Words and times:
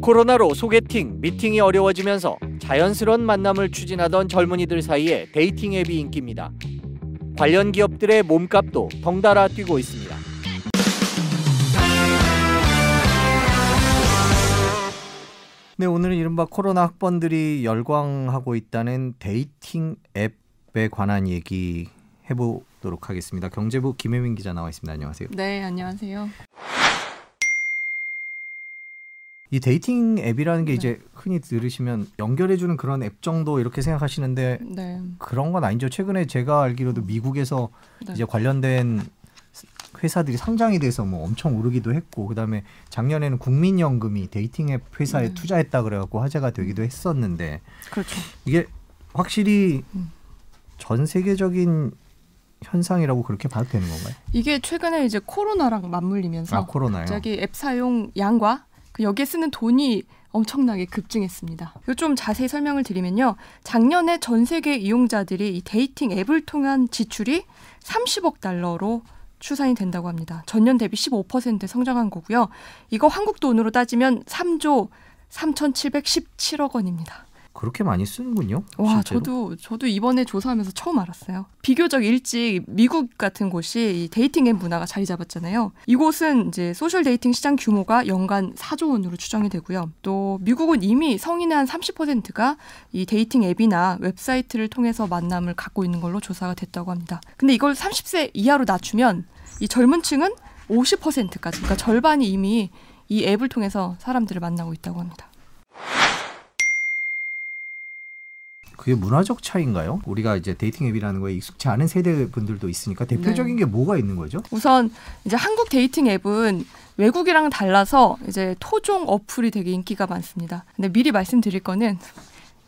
코로나로 0.00 0.54
소개팅, 0.54 1.20
미팅이 1.20 1.60
어려워지면서 1.60 2.38
자연스러운 2.60 3.24
만남을 3.24 3.70
추진하던 3.70 4.28
젊은이들 4.28 4.80
사이에 4.82 5.26
dating 5.32 5.74
앱이 5.74 5.98
인기입니다. 5.98 6.52
관련 7.36 7.72
기업들의 7.72 8.22
몸값도 8.22 8.88
덩달아 9.02 9.48
뛰고 9.48 9.78
있습니다. 9.78 10.16
네, 15.76 15.86
오늘은 15.86 16.16
이른바 16.16 16.44
코로나 16.44 16.82
학번들이 16.82 17.64
열광하고 17.64 18.56
있다는 18.56 19.14
dating 19.18 19.96
앱에 20.16 20.88
관한 20.88 21.28
얘기 21.28 21.88
해보도록 22.30 23.08
하겠습니다. 23.08 23.48
경제부 23.48 23.94
김혜민 23.96 24.34
기자 24.34 24.52
나와 24.52 24.68
있습니다. 24.68 24.92
안녕하세요. 24.92 25.28
네, 25.32 25.62
안녕하세요. 25.62 26.28
이 29.50 29.60
dating 29.60 30.18
앱이라는 30.18 30.64
게 30.66 30.72
네. 30.72 30.76
이제 30.76 31.00
흔히 31.14 31.40
들으시면 31.40 32.06
연결해주는 32.18 32.76
그런 32.76 33.02
앱 33.02 33.22
정도 33.22 33.60
이렇게 33.60 33.80
생각하시는데 33.80 34.58
네, 34.62 35.00
그런 35.18 35.52
건 35.52 35.64
아니죠. 35.64 35.88
최근에 35.88 36.26
제가 36.26 36.62
알기로도 36.62 37.02
미국에서 37.02 37.70
네. 38.06 38.12
이제 38.12 38.24
관련된 38.24 39.00
회사들이 40.02 40.36
상장이 40.36 40.78
돼서 40.78 41.04
뭐 41.04 41.24
엄청 41.24 41.56
오르기도 41.56 41.94
했고 41.94 42.26
그다음에 42.26 42.62
작년에는 42.90 43.38
국민연금이 43.38 44.28
dating 44.28 44.68
앱 44.68 44.82
회사에 45.00 45.28
네. 45.28 45.34
투자했다 45.34 45.82
그래갖고 45.82 46.20
화제가 46.20 46.50
되기도 46.50 46.82
했었는데 46.82 47.62
그렇죠. 47.90 48.20
이게 48.44 48.66
확실히 49.14 49.82
음. 49.94 50.12
전 50.76 51.06
세계적인 51.06 51.92
현상이라고 52.62 53.22
그렇게 53.22 53.48
봐도 53.48 53.68
되는 53.70 53.88
건가요? 53.88 54.14
이게 54.32 54.58
최근에 54.58 55.06
이제 55.06 55.20
코로나랑 55.24 55.90
맞물리면서 55.90 56.56
아 56.56 56.66
코로나요. 56.66 57.00
갑자기 57.06 57.38
앱 57.40 57.54
사용 57.54 58.10
양과 58.16 58.56
그 58.56 58.67
여기에 59.00 59.24
쓰는 59.24 59.50
돈이 59.50 60.02
엄청나게 60.30 60.86
급증했습니다. 60.86 61.74
좀 61.96 62.14
자세히 62.16 62.48
설명을 62.48 62.82
드리면요. 62.82 63.36
작년에 63.64 64.18
전 64.18 64.44
세계 64.44 64.76
이용자들이 64.76 65.56
이 65.56 65.62
dating 65.62 66.12
앱을 66.12 66.44
통한 66.44 66.88
지출이 66.90 67.44
30억 67.80 68.40
달러로 68.40 69.02
추산이 69.38 69.74
된다고 69.74 70.08
합니다. 70.08 70.42
전년 70.46 70.78
대비 70.78 70.96
15% 70.96 71.66
성장한 71.66 72.10
거고요. 72.10 72.48
이거 72.90 73.06
한국 73.06 73.40
돈으로 73.40 73.70
따지면 73.70 74.24
3조 74.24 74.88
3,717억 75.30 76.74
원입니다. 76.74 77.26
그렇게 77.52 77.82
많이 77.82 78.06
쓰는군요. 78.06 78.62
와, 78.76 78.94
실제로. 78.94 79.20
저도 79.20 79.56
저도 79.56 79.86
이번에 79.88 80.24
조사하면서 80.24 80.70
처음 80.72 80.98
알았어요. 81.00 81.46
비교적 81.62 82.04
일찍 82.04 82.62
미국 82.68 83.18
같은 83.18 83.50
곳이 83.50 84.04
이 84.04 84.08
dating 84.08 84.46
앱 84.46 84.56
문화가 84.56 84.86
자리 84.86 85.04
잡았잖아요. 85.04 85.72
이곳은 85.86 86.48
이제 86.48 86.72
social 86.72 87.02
dating 87.02 87.32
시장 87.32 87.56
규모가 87.56 88.06
연간 88.06 88.54
4조 88.54 88.90
원으로 88.90 89.16
추정이 89.16 89.48
되고요. 89.48 89.90
또 90.02 90.38
미국은 90.42 90.84
이미 90.84 91.18
성인의 91.18 91.56
한 91.56 91.66
30%가 91.66 92.56
이 92.92 93.04
dating 93.06 93.42
앱이나 93.42 93.98
웹사이트를 94.00 94.68
통해서 94.68 95.08
만남을 95.08 95.54
갖고 95.54 95.84
있는 95.84 96.00
걸로 96.00 96.20
조사가 96.20 96.54
됐다고 96.54 96.92
합니다. 96.92 97.20
근데 97.36 97.54
이걸 97.54 97.74
30세 97.74 98.30
이하로 98.34 98.66
낮추면 98.68 99.24
이 99.60 99.66
젊은 99.66 100.02
층은 100.02 100.30
50%까지, 100.70 101.58
그러니까 101.58 101.76
절반이 101.76 102.28
이미 102.30 102.70
이 103.08 103.24
앱을 103.24 103.48
통해서 103.48 103.96
사람들을 103.98 104.38
만나고 104.38 104.74
있다고 104.74 105.00
합니다. 105.00 105.26
그게 108.78 108.94
문화적 108.94 109.42
차이인가요? 109.42 110.00
우리가 110.06 110.36
이제 110.36 110.54
dating 110.54 110.86
앱이라는 110.86 111.20
거에 111.20 111.34
익숙치 111.34 111.68
않은 111.68 111.88
세대 111.88 112.30
분들도 112.30 112.68
있으니까 112.68 113.04
대표적인 113.04 113.56
네. 113.56 113.60
게 113.60 113.64
뭐가 113.66 113.98
있는 113.98 114.16
거죠? 114.16 114.38
우선 114.50 114.90
이제 115.24 115.36
한국 115.36 115.68
dating 115.68 116.06
앱은 116.06 116.64
외국이랑 116.96 117.50
달라서 117.50 118.16
이제 118.28 118.54
토종 118.60 119.04
어플이 119.08 119.50
되게 119.50 119.72
인기가 119.72 120.06
많습니다. 120.06 120.64
근데 120.76 120.88
미리 120.88 121.12
말씀드릴 121.12 121.60
거는 121.60 121.98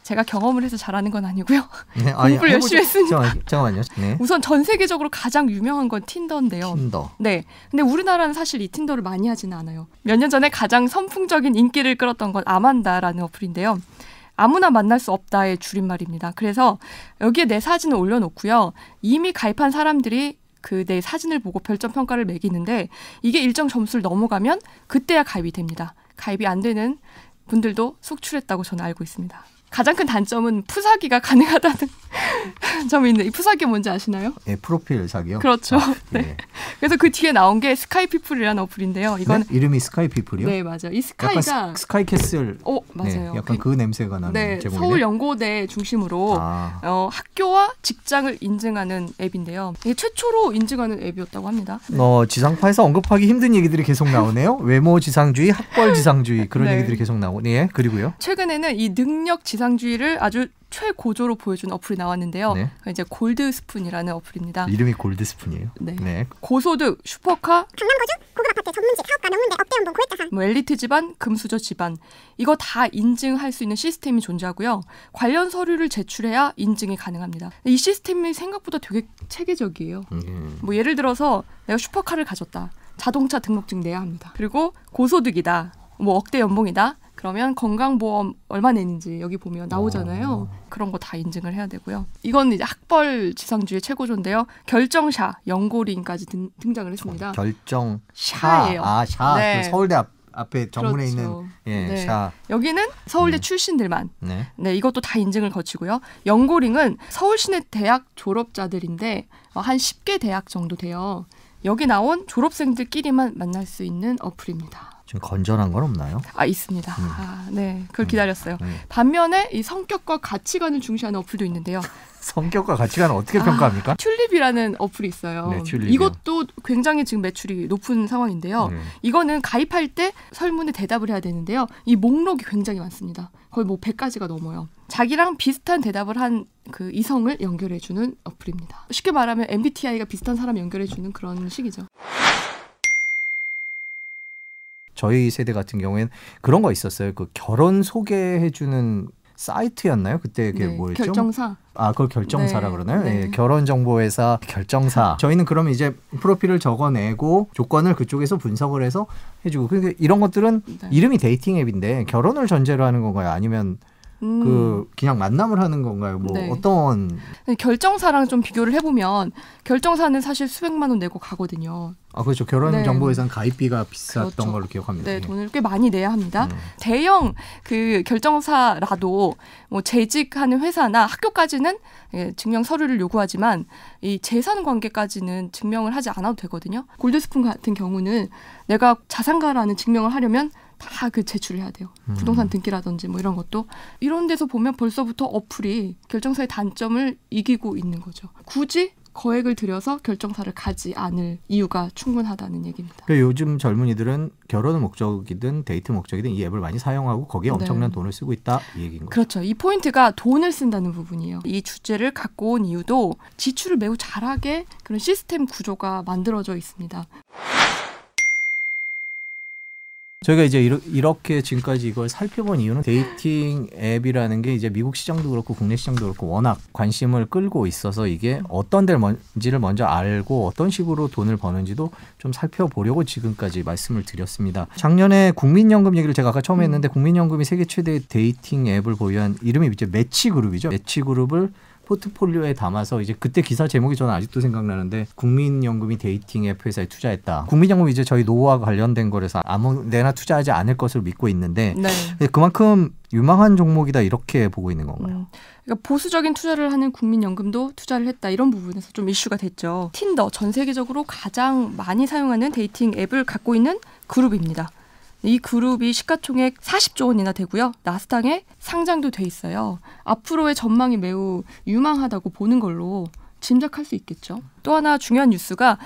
제가 0.03 0.25
경험을 0.25 0.65
해서 0.65 0.77
잘 0.77 0.90
아는 0.90 1.11
건 1.13 1.25
아니고요. 1.25 1.63
네, 1.97 2.13
공부를 2.13 2.53
열심히 2.55 2.83
했으니까. 2.83 3.23
잠깐, 3.23 3.43
잠깐만 3.47 3.77
요. 3.79 3.83
네. 3.97 4.17
우선 4.19 4.43
전 4.43 4.65
세계적으로 4.65 5.09
가장 5.11 5.49
유명한 5.49 5.89
건 5.89 6.03
틴더인데요. 6.05 6.75
틴더. 6.75 7.11
네. 7.19 7.45
근데 7.71 7.83
우리나라는 7.85 8.35
사실 8.35 8.61
이 8.61 8.69
틴더를 8.69 9.03
많이 9.05 9.29
하지는 9.29 9.57
않아요. 9.57 9.87
몇 10.03 10.17
년 10.19 10.29
전에 10.31 10.49
가장 10.49 10.89
선풍적인 10.89 11.55
인기를 11.55 11.95
끌었던 11.97 12.33
건 12.33 12.43
아만다라는 12.47 13.23
어플인데요. 13.25 13.81
아무나 14.41 14.71
만날 14.71 14.99
수 14.99 15.13
없다의 15.13 15.59
줄임말입니다. 15.59 16.33
그래서 16.35 16.79
여기에 17.21 17.45
내 17.45 17.61
사진을 17.61 17.97
올려놓고요. 17.97 18.73
이미 19.03 19.33
가입한 19.33 19.71
사람들이 19.71 20.39
그 20.63 20.85
내 20.85 21.01
사진을 21.01 21.39
보고 21.41 21.59
별점 21.59 21.93
평가를 21.93 22.25
매기는데 22.25 22.89
이게 23.23 23.41
일정 23.43 23.69
점수를 23.69 24.03
넘어가면 24.03 24.61
그때야 24.87 25.23
가입이 25.23 25.53
됩니다. 25.53 25.95
가입이 26.17 26.47
안 26.47 26.61
되는 26.61 26.99
분들도 27.49 27.97
속출했다고 28.01 28.63
저는 28.65 28.85
알고 28.85 29.05
있습니다. 29.05 29.45
가장 29.71 29.95
큰 29.95 30.05
단점은 30.07 30.65
푸사기가 30.67 31.21
가능하다는 31.21 31.77
점이 32.91 33.11
있는데 33.11 33.29
이 33.29 33.31
푸사기 33.31 33.67
뭔지 33.67 33.89
아시나요? 33.89 34.33
네, 34.45 34.57
프로필 34.57 35.09
사기요. 35.09 35.39
그렇죠. 35.39 35.77
아, 35.77 35.95
네. 36.11 36.23
네. 36.23 36.37
그래서 36.81 36.97
그 36.97 37.11
뒤에 37.11 37.31
나온 37.33 37.61
게 37.61 37.75
스카이피플이라는 37.77 38.61
어플인데요. 38.65 39.19
이건 39.21 39.45
네? 39.49 39.57
이름이 39.57 39.79
스카이 39.79 40.09
피플이요? 40.09 40.49
네 40.49 40.63
맞아요. 40.65 40.91
이 40.93 41.01
스카이가 41.01 41.75
스, 41.77 41.87
카이 41.87 42.05
캐슬. 42.05 42.59
어 42.65 42.79
맞아요. 42.95 43.33
네, 43.33 43.39
약간 43.39 43.59
그, 43.59 43.69
냄새가 43.69 44.19
나는 44.19 44.33
네 44.33 44.59
제목이네. 44.59 44.79
서울 44.79 45.01
연고대 45.01 45.67
중심으로 45.69 46.37
아, 46.41 46.81
어, 46.83 47.09
학교와 47.13 47.73
직장을 47.83 48.39
인증하는 48.41 49.11
앱인데요. 49.21 49.75
이게 49.85 49.95
최초로 49.95 50.53
인증하는 50.55 51.01
앱이었다고 51.03 51.47
합니다. 51.47 51.79
어, 51.97 52.25
지상파에서 52.29 52.83
언급하기 52.83 53.27
힘든 53.27 53.55
얘기들이 53.55 53.85
계속 53.85 54.09
나오네요. 54.09 54.57
외모 54.63 54.99
지상주의, 54.99 55.51
학벌 55.51 55.95
지상주의 55.95 56.49
그런 56.49 56.67
네. 56.69 56.77
얘기들이 56.77 56.97
계속 56.97 57.17
나오고. 57.19 57.43
네, 57.43 57.69
그리고요. 57.73 58.15
최근에는 58.19 58.77
이 58.79 58.95
능력 58.95 59.45
지상 59.45 59.60
주의를 59.77 60.23
아주 60.23 60.49
최고조로 60.71 61.35
보여준 61.35 61.73
어플이 61.73 61.99
나왔는데요. 61.99 62.55
네. 62.55 62.71
이제 62.89 63.05
골드 63.09 63.51
스푼이라는 63.51 64.13
어플입니다. 64.15 64.67
이름이 64.67 64.93
골드 64.95 65.25
스푼이에요. 65.25 65.71
네. 65.81 65.97
네. 66.01 66.27
고소득, 66.41 67.01
슈퍼카, 67.05 67.67
강남거주, 67.67 68.13
고급 68.35 68.51
아파트, 68.51 68.73
전문직, 68.73 69.05
사업가, 69.07 69.31
명문대, 69.31 69.57
억대 69.59 69.77
연봉, 69.79 69.95
고액자산. 69.95 70.29
뭐 70.33 70.43
엘리트 70.45 70.77
집안, 70.77 71.15
금수저 71.19 71.59
집안 71.59 71.97
이거 72.39 72.57
다 72.57 72.87
인증할 72.87 73.53
수 73.53 73.65
있는 73.65 73.77
시스템이 73.77 74.21
존재하고요. 74.21 74.83
관련 75.13 75.51
서류를 75.51 75.89
제출해야 75.89 76.53
인증이 76.57 76.97
가능합니다. 76.97 77.51
이 77.65 77.77
시스템이 77.77 78.33
생각보다 78.33 78.79
되게 78.79 79.07
체계적이에요. 79.29 80.03
음. 80.13 80.59
뭐 80.63 80.77
예를 80.77 80.95
들어서 80.95 81.43
내가 81.67 81.77
슈퍼카를 81.79 82.25
가졌다. 82.25 82.71
자동차 82.97 83.39
등록증 83.39 83.81
내야 83.81 84.01
합니다. 84.01 84.33
그리고 84.37 84.73
고소득이다. 84.93 85.73
뭐 85.99 86.15
억대 86.15 86.39
연봉이다. 86.39 86.97
그러면 87.21 87.55
건강보험 87.55 88.33
얼마 88.49 88.73
내는지 88.73 89.21
여기 89.21 89.37
보면 89.37 89.69
나오잖아요. 89.69 90.49
그런 90.71 90.91
거 90.91 90.97
다 90.97 91.19
인증을 91.19 91.53
해야 91.53 91.67
되고요. 91.67 92.07
이건 92.23 92.51
이제 92.53 92.65
학벌 92.65 93.35
지상주의 93.35 93.83
최고조인데요. 93.83 94.47
결정샤, 94.65 95.35
연고링까지 95.47 96.25
등, 96.27 96.49
등장을 96.61 96.91
했습니다. 96.91 97.33
결정 97.33 98.01
샤. 98.15 98.39
샤예요. 98.39 98.83
아, 98.83 99.05
샤. 99.05 99.37
네. 99.37 99.61
그 99.63 99.69
서울대 99.71 99.97
앞, 99.97 100.09
앞에 100.33 100.71
정문에 100.71 101.11
그렇죠. 101.11 101.21
있는 101.21 101.51
예, 101.67 101.89
네. 101.89 102.07
샤. 102.07 102.33
여기는 102.49 102.89
서울대 103.07 103.37
음. 103.37 103.41
출신들만 103.41 104.09
네. 104.21 104.47
네, 104.57 104.75
이것도 104.77 105.03
다 105.03 105.19
인증을 105.19 105.51
거치고요. 105.51 106.01
연고링은 106.25 106.97
서울 107.11 107.37
시내 107.37 107.61
대학 107.71 108.07
졸업자들인데 108.15 109.27
어, 109.53 109.61
한 109.61 109.77
10개 109.77 110.19
대학 110.19 110.49
정도 110.49 110.75
돼요. 110.75 111.27
여기 111.67 111.87
나온 111.87 112.27
졸업생들끼리만 112.27 113.35
만날 113.37 113.67
수 113.67 113.85
있는 113.85 114.17
어플입니다. 114.23 115.00
좀 115.11 115.21
건전한 115.21 115.73
건 115.73 115.83
없나요? 115.83 116.21
아 116.35 116.47
있습니다. 116.47 116.93
음. 116.93 117.09
아, 117.11 117.49
네, 117.51 117.83
그걸 117.89 118.05
음. 118.05 118.07
기다렸어요. 118.07 118.59
네. 118.61 118.67
반면에 118.89 119.49
이 119.53 119.61
성격과 119.61 120.19
가치관을 120.19 120.81
중시하는 120.81 121.19
어플도 121.19 121.45
있는데요. 121.47 121.81
성격과 122.21 122.77
가치관은 122.77 123.17
어떻게 123.17 123.41
아, 123.41 123.45
평가합니까? 123.45 123.97
튜립이라는 123.97 124.77
어플이 124.79 125.09
있어요. 125.09 125.49
네, 125.49 125.65
튤립이요. 125.65 125.93
이것도 125.93 126.45
굉장히 126.65 127.05
지금 127.05 127.23
매출이 127.23 127.67
높은 127.67 128.07
상황인데요. 128.07 128.69
네. 128.69 128.79
이거는 129.03 129.43
가입할 129.43 129.89
때 129.89 130.13
설문에 130.31 130.71
대답을 130.71 131.11
해야 131.11 131.19
되는데요. 131.19 131.67
이 131.87 131.97
목록이 131.97 132.45
굉장히 132.47 132.79
많습니다. 132.79 133.33
거의 133.51 133.65
뭐 133.65 133.81
100가지가 133.81 134.29
넘어요. 134.29 134.69
자기랑 134.87 135.39
비슷한 135.39 135.81
대답을 135.81 136.19
한 136.19 136.47
그 136.71 136.91
이성을 136.93 137.41
연결해주는 137.41 138.15
어플입니다. 138.25 138.87
쉽게 138.91 139.13
말하면 139.13 139.47
MBTI가 139.49 140.05
비슷한 140.05 140.37
사람 140.37 140.59
연결해주는 140.59 141.13
그런 141.13 141.49
식이죠. 141.49 141.87
저희 145.01 145.31
세대 145.31 145.55
같은 145.55 145.79
경우에는 145.79 146.11
그런 146.43 146.61
거 146.61 146.71
있었어요. 146.71 147.15
그 147.15 147.31
결혼 147.33 147.83
소개해주는 147.83 149.09
사이트였나요? 149.35 150.19
그때 150.19 150.53
그게 150.53 150.67
네, 150.67 150.77
뭐였죠? 150.77 151.05
결정사. 151.05 151.57
아, 151.73 151.93
그걸 151.93 152.09
결정사라 152.09 152.69
네, 152.69 152.73
그러나요? 152.73 153.03
네. 153.03 153.23
예, 153.23 153.31
결혼정보회사 153.31 154.41
결정사. 154.43 155.17
저희는 155.19 155.47
그러면 155.47 155.73
이제 155.73 155.97
프로필을 156.21 156.59
적어내고 156.59 157.49
조건을 157.55 157.95
그쪽에서 157.95 158.37
분석을 158.37 158.83
해서 158.83 159.07
해주고. 159.47 159.69
그러니까 159.69 159.95
이런 159.99 160.21
것들은 160.21 160.63
네. 160.67 160.89
이름이 160.91 161.17
dating 161.17 161.57
앱인데 161.57 162.05
결혼을 162.05 162.47
전제로 162.47 162.85
하는 162.85 163.01
건가요? 163.01 163.31
아니면 163.31 163.79
음. 164.23 164.45
그 164.45 164.91
그냥 164.97 165.19
만남을 165.19 165.61
하는 165.61 165.83
건가요? 165.83 166.19
뭐 166.19 166.33
네. 166.39 166.51
어떤 166.51 167.19
결정사랑 167.59 168.29
좀 168.29 168.41
비교를 168.41 168.73
해보면 168.75 169.33
결정사는 169.65 170.21
사실 170.21 170.49
수백만 170.49 170.91
원 170.91 170.99
내고 170.99 171.19
가거든요. 171.19 171.95
아 172.13 172.23
그렇죠 172.25 172.45
결혼 172.45 172.73
네. 172.73 172.83
정보회사는 172.83 173.31
가입비가 173.31 173.85
비쌌던 173.85 174.31
그렇죠. 174.31 174.53
걸로 174.53 174.67
기억합니다. 174.67 175.11
네, 175.11 175.17
예. 175.17 175.21
돈을 175.21 175.49
꽤 175.49 175.61
많이 175.61 175.91
내야 175.91 176.11
합니다. 176.11 176.49
음. 176.51 176.57
대형 176.81 177.35
그 177.63 178.03
결정사라도 178.05 179.37
뭐 179.69 179.81
재직하는 179.81 180.61
회사나 180.61 181.07
학교까지는 181.07 181.79
예, 182.15 182.33
증명 182.37 182.65
서류를 182.65 182.99
요구하지만 182.99 183.65
이 184.01 184.19
재산 184.19 184.65
관계까지는 184.65 185.53
증명을 185.53 185.95
하지 185.95 186.11
않아도 186.11 186.35
되거든요. 186.35 186.85
골드스푼 186.99 187.43
같은 187.43 187.75
경우는 187.75 188.29
내가 188.67 188.97
자산가라는 189.07 189.77
증명을 189.77 190.13
하려면 190.13 190.51
다 190.81 191.11
그 191.11 191.25
제출해야 191.25 191.71
돼요. 191.71 191.89
음. 192.09 192.15
부동산 192.15 192.49
등기라든지 192.49 193.09
뭐 193.09 193.19
이런 193.21 193.35
것도 193.37 193.67
이런 194.01 194.27
데서 194.27 194.47
보면 194.47 194.77
벌써부터 194.77 195.25
어플이 195.25 195.97
결정사의 196.09 196.47
단점을 196.49 197.17
이기고 197.31 197.77
있는 197.77 198.01
거죠. 198.01 198.29
굳이 198.45 198.93
거액을 199.13 199.57
들여서 199.57 199.99
결정사를 199.99 200.53
가지 200.55 200.95
않을 200.97 201.39
이유가 201.49 201.91
충분하다는 201.95 202.65
얘기입니다. 202.67 202.97
그러니까 203.05 203.27
요즘 203.27 203.59
젊은이들은 203.59 204.31
결혼을 204.47 204.79
목적이든 204.81 205.65
데이트 205.65 205.91
목적이든 205.91 206.31
이 206.31 206.45
앱을 206.45 206.61
많이 206.61 206.79
사용하고 206.79 207.27
거기에 207.27 207.51
네. 207.51 207.55
엄청난 207.55 207.91
돈을 207.91 208.13
쓰고 208.13 208.33
있다 208.33 208.61
이 208.77 208.83
얘기인 208.83 209.01
거죠. 209.01 209.11
그렇죠. 209.11 209.43
이 209.43 209.53
포인트가 209.55 210.13
돈을 210.13 210.53
쓴다는 210.53 210.93
부분이에요. 210.93 211.41
이 211.45 211.63
주제를 211.63 212.13
갖고 212.13 212.53
온 212.53 212.65
이유도 212.65 213.15
지출을 213.37 213.79
매우 213.79 213.97
잘하게 213.97 214.67
그런 214.85 214.99
시스템 215.01 215.45
구조가 215.47 216.05
만들어져 216.07 216.57
있습니다. 216.57 217.05
저희가 220.23 220.43
이제 220.43 220.61
이렇게 220.61 221.41
지금까지 221.41 221.89
이걸 221.89 222.11
살펴본 222.11 222.61
이유는 222.61 222.83
dating 222.83 223.69
앱이라는 223.75 224.43
게 224.43 224.53
이제 224.55 224.69
미국 224.69 224.95
시장도 224.95 225.31
그렇고 225.31 225.55
국내 225.55 225.77
시장도 225.77 226.03
그렇고 226.05 226.29
워낙 226.29 226.61
관심을 226.75 227.25
끌고 227.25 227.67
있어서 227.67 228.07
이게 228.07 228.43
어떤 228.51 228.85
데를 228.85 228.99
뭔지를 228.99 229.61
먼저 229.61 229.87
알고 229.87 230.47
어떤 230.47 230.69
식으로 230.69 231.09
돈을 231.09 231.39
버는지도 231.39 231.91
좀 232.19 232.35
살펴보려고 232.35 233.03
지금까지 233.03 233.63
말씀을 233.63 234.03
드렸습니다. 234.05 234.67
작년에 234.77 235.33
국민연금 235.35 235.97
얘기를 235.97 236.13
제가 236.13 236.29
아까 236.29 236.43
처음에 236.43 236.65
했는데 236.65 236.89
국민연금이 236.89 237.47
세계 237.47 237.65
최대 237.65 237.99
dating 238.07 238.67
앱을 238.67 238.97
보유한 238.97 239.39
이름이 239.41 239.69
이제 239.73 239.87
매치그룹이죠. 239.87 240.69
매치그룹을 240.69 241.51
포트폴리오에 241.91 242.55
담아서 242.55 243.01
이제 243.01 243.17
그때 243.19 243.43
기사 243.43 243.67
제목이 243.67 243.97
저는 243.97 244.15
아직도 244.15 244.41
생각나는데 244.41 245.09
국민연금이 245.17 245.99
dating 245.99 246.45
앱 246.45 246.65
회사에 246.65 246.87
투자했다. 246.87 247.47
국민연금이 247.49 247.91
이제 247.91 248.05
저희 248.05 248.23
노후와 248.23 248.61
관련된 248.61 249.11
거라서 249.11 249.41
아무데나 249.45 250.13
투자하지 250.13 250.53
않을 250.53 250.77
것을 250.77 251.03
믿고 251.03 251.29
있는데 251.29 251.75
네. 251.77 252.27
그만큼 252.29 252.95
유망한 253.13 253.57
종목이다 253.57 254.03
이렇게 254.03 254.47
보고 254.47 254.71
있는 254.71 254.87
건가요? 254.87 255.17
음, 255.17 255.27
그러니까 255.65 255.89
보수적인 255.89 256.35
투자를 256.35 256.71
하는 256.71 256.93
국민연금도 256.93 257.73
투자를 257.75 258.07
했다 258.07 258.31
이런 258.31 258.53
부분에서 258.53 258.93
좀 258.93 259.09
이슈가 259.09 259.37
됐죠. 259.37 259.91
틴더 259.93 260.31
전 260.31 260.53
세계적으로 260.53 261.03
가장 261.03 261.75
많이 261.77 262.07
사용하는 262.07 262.53
dating 262.53 262.93
앱을 262.97 263.25
갖고 263.25 263.57
있는 263.57 263.81
그룹입니다. 264.07 264.71
이 265.23 265.39
그룹이 265.39 265.93
시가총액 265.93 266.61
40조 266.61 267.09
원이나 267.09 267.33
되고요. 267.33 267.73
나스닥에 267.83 268.45
상장도 268.59 269.11
돼 269.11 269.25
있어요. 269.25 269.79
앞으로의 270.05 270.55
전망이 270.55 270.97
매우 270.97 271.43
유망하다고 271.67 272.31
보는 272.31 272.61
걸로 272.61 273.07
짐작할 273.41 273.85
수 273.85 273.95
있겠죠. 273.95 274.41
또 274.63 274.75
하나 274.75 274.99
중요한 274.99 275.31
뉴스가 275.31 275.79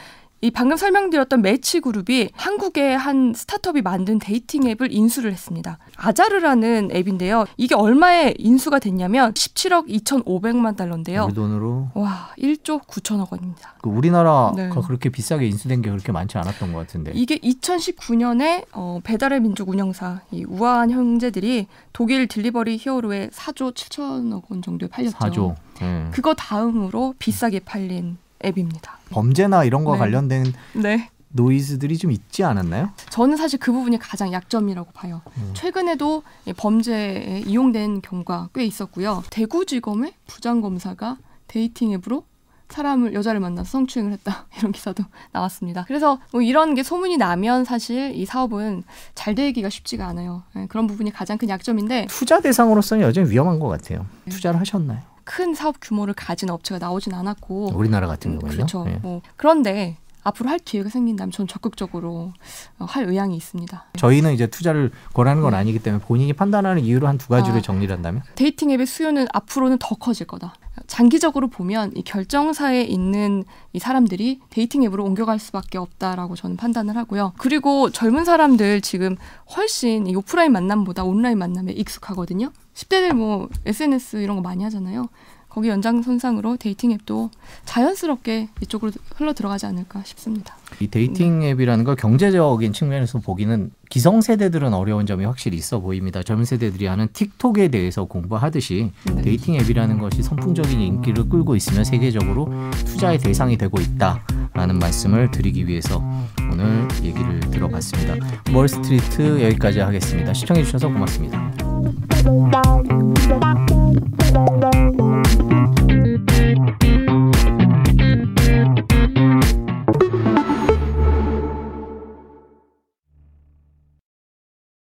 이 0.44 0.50
방금 0.50 0.76
설명드렸던 0.76 1.40
매치 1.40 1.80
그룹이 1.80 2.28
한국의 2.34 2.98
한 2.98 3.32
스타트업이 3.34 3.80
만든 3.80 4.18
dating 4.18 4.66
앱을 4.68 4.92
인수를 4.92 5.32
했습니다. 5.32 5.78
아자르라는 5.96 6.90
앱인데요. 6.92 7.46
이게 7.56 7.74
얼마에 7.74 8.34
인수가 8.36 8.78
됐냐면 8.78 9.32
17억 9.32 9.88
2,500만 9.88 10.76
달러인데요. 10.76 11.24
우리 11.24 11.32
돈으로 11.32 11.88
와, 11.94 12.28
1조 12.38 12.84
9천억 12.86 13.32
원입니다. 13.32 13.76
그 13.80 13.88
우리나라가 13.88 14.52
네. 14.54 14.68
그렇게 14.68 15.08
비싸게 15.08 15.46
인수된 15.46 15.80
게 15.80 15.88
그렇게 15.88 16.12
많지 16.12 16.36
않았던 16.36 16.74
것 16.74 16.80
같은데. 16.80 17.12
이게 17.14 17.38
2019년에 17.38 18.66
어, 18.72 19.00
배달의 19.02 19.40
민족 19.40 19.70
운영사 19.70 20.20
이 20.30 20.44
우아한 20.46 20.90
형제들이 20.90 21.68
독일 21.94 22.26
딜리버리 22.26 22.76
히어로에 22.78 23.28
4조 23.28 23.72
7천억 23.74 24.50
원 24.50 24.60
정도에 24.60 24.90
팔렸죠. 24.90 25.16
4조. 25.16 25.54
예. 25.80 26.10
그거 26.10 26.34
다음으로 26.34 27.14
비싸게 27.18 27.60
팔린 27.60 28.18
앱입니다. 28.44 28.98
범죄나 29.10 29.64
이런 29.64 29.84
거 29.84 29.92
네. 29.92 29.98
관련된 29.98 30.52
네. 30.74 31.10
노이즈들이 31.30 31.98
좀 31.98 32.12
있지 32.12 32.44
않았나요? 32.44 32.90
저는 33.10 33.36
사실 33.36 33.58
그 33.58 33.72
부분이 33.72 33.98
가장 33.98 34.32
약점이라고 34.32 34.92
봐요. 34.92 35.20
음. 35.36 35.50
최근에도 35.54 36.22
이 36.46 36.52
범죄에 36.52 37.42
이용된 37.46 38.02
경우가 38.02 38.50
꽤 38.54 38.64
있었고요. 38.64 39.24
대구지검의 39.30 40.12
부장검사가 40.28 41.16
dating 41.48 41.92
앱으로 41.92 42.24
사람을 42.68 43.14
여자를 43.14 43.40
만나서 43.40 43.70
성추행을 43.70 44.12
했다 44.12 44.46
이런 44.58 44.72
기사도 44.72 45.04
나왔습니다. 45.32 45.84
그래서 45.86 46.18
뭐 46.32 46.40
이런 46.40 46.74
게 46.74 46.82
소문이 46.82 47.16
나면 47.16 47.64
사실 47.64 48.12
이 48.14 48.24
사업은 48.24 48.84
잘 49.14 49.34
되기가 49.34 49.68
쉽지가 49.70 50.06
않아요. 50.08 50.44
예, 50.56 50.66
그런 50.66 50.86
부분이 50.86 51.10
가장 51.12 51.36
큰 51.36 51.48
약점인데 51.48 52.06
투자 52.08 52.40
대상으로서는 52.40 53.04
여전히 53.04 53.30
위험한 53.30 53.58
것 53.58 53.68
같아요. 53.68 54.06
네. 54.24 54.30
투자를 54.30 54.60
하셨나요? 54.60 55.00
큰 55.24 55.54
사업 55.54 55.76
규모를 55.80 56.14
가진 56.14 56.50
업체가 56.50 56.78
나오진 56.78 57.14
않았고 57.14 57.72
우리나라 57.74 58.06
같은 58.06 58.32
경우는요. 58.38 58.56
그렇죠. 58.56 58.84
예. 58.88 58.96
뭐 59.02 59.22
그런데 59.36 59.96
앞으로 60.26 60.48
할 60.48 60.58
기회가 60.58 60.88
생긴다면 60.88 61.32
저는 61.32 61.48
적극적으로 61.48 62.32
어, 62.78 62.84
할 62.86 63.04
의향이 63.06 63.36
있습니다. 63.36 63.84
저희는 63.98 64.32
이제 64.32 64.46
투자를 64.46 64.90
권하는 65.12 65.42
건 65.42 65.52
아니기 65.52 65.78
때문에 65.80 66.02
본인이 66.02 66.32
판단하는 66.32 66.82
이유로 66.82 67.06
한 67.06 67.18
두 67.18 67.28
가지를 67.28 67.58
아. 67.58 67.62
정리를 67.62 67.94
한다면 67.94 68.22
dating 68.34 68.70
앱의 68.70 68.86
수요는 68.86 69.26
앞으로는 69.34 69.76
더 69.80 69.94
커질 69.96 70.26
거다. 70.26 70.54
장기적으로 70.86 71.48
보면 71.48 71.92
이 71.94 72.02
결정사에 72.02 72.82
있는 72.82 73.44
이 73.74 73.78
사람들이 73.78 74.40
dating 74.50 74.82
앱으로 74.84 75.04
옮겨갈 75.04 75.38
수밖에 75.38 75.76
없다라고 75.78 76.36
저는 76.36 76.56
판단을 76.56 76.96
하고요. 76.96 77.32
그리고 77.38 77.90
젊은 77.90 78.24
사람들 78.24 78.80
지금 78.80 79.16
훨씬 79.56 80.06
이 80.06 80.16
오프라인 80.16 80.52
만남보다 80.52 81.04
온라인 81.04 81.38
만남에 81.38 81.72
익숙하거든요. 81.72 82.50
10대들 82.74 83.14
뭐 83.14 83.48
SNS 83.64 84.16
이런 84.18 84.36
거 84.36 84.42
많이 84.42 84.62
하잖아요. 84.64 85.08
거기 85.54 85.68
연장선상으로 85.68 86.56
dating 86.56 86.90
앱도 86.90 87.30
자연스럽게 87.64 88.48
이쪽으로 88.60 88.90
흘러 89.14 89.32
들어가지 89.32 89.66
않을까 89.66 90.02
싶습니다. 90.02 90.56
이 90.80 90.88
dating 90.88 91.40
네. 91.40 91.50
앱이라는 91.50 91.84
걸 91.84 91.94
경제적인 91.94 92.72
측면에서 92.72 93.20
보기는 93.20 93.70
기성 93.88 94.20
세대들은 94.20 94.74
어려운 94.74 95.06
점이 95.06 95.24
확실히 95.24 95.56
있어 95.56 95.78
보입니다. 95.78 96.24
젊은 96.24 96.44
세대들이 96.44 96.86
하는 96.86 97.06
틱톡에 97.12 97.68
대해서 97.68 98.04
공부하듯이 98.04 98.90
네. 99.14 99.22
dating 99.22 99.54
앱이라는 99.54 99.98
것이 99.98 100.24
선풍적인 100.24 100.80
인기를 100.80 101.28
끌고 101.28 101.54
있으며 101.54 101.84
세계적으로 101.84 102.48
투자의 102.84 103.18
대상이 103.18 103.56
되고 103.56 103.80
있다라는 103.80 104.80
말씀을 104.80 105.30
드리기 105.30 105.68
위해서 105.68 106.02
오늘 106.50 106.88
얘기를 107.04 107.38
들어봤습니다. 107.38 108.16
월스트리트 108.52 109.44
여기까지 109.44 109.78
하겠습니다. 109.78 110.34
시청해 110.34 110.64
주셔서 110.64 110.88
고맙습니다. 110.88 111.52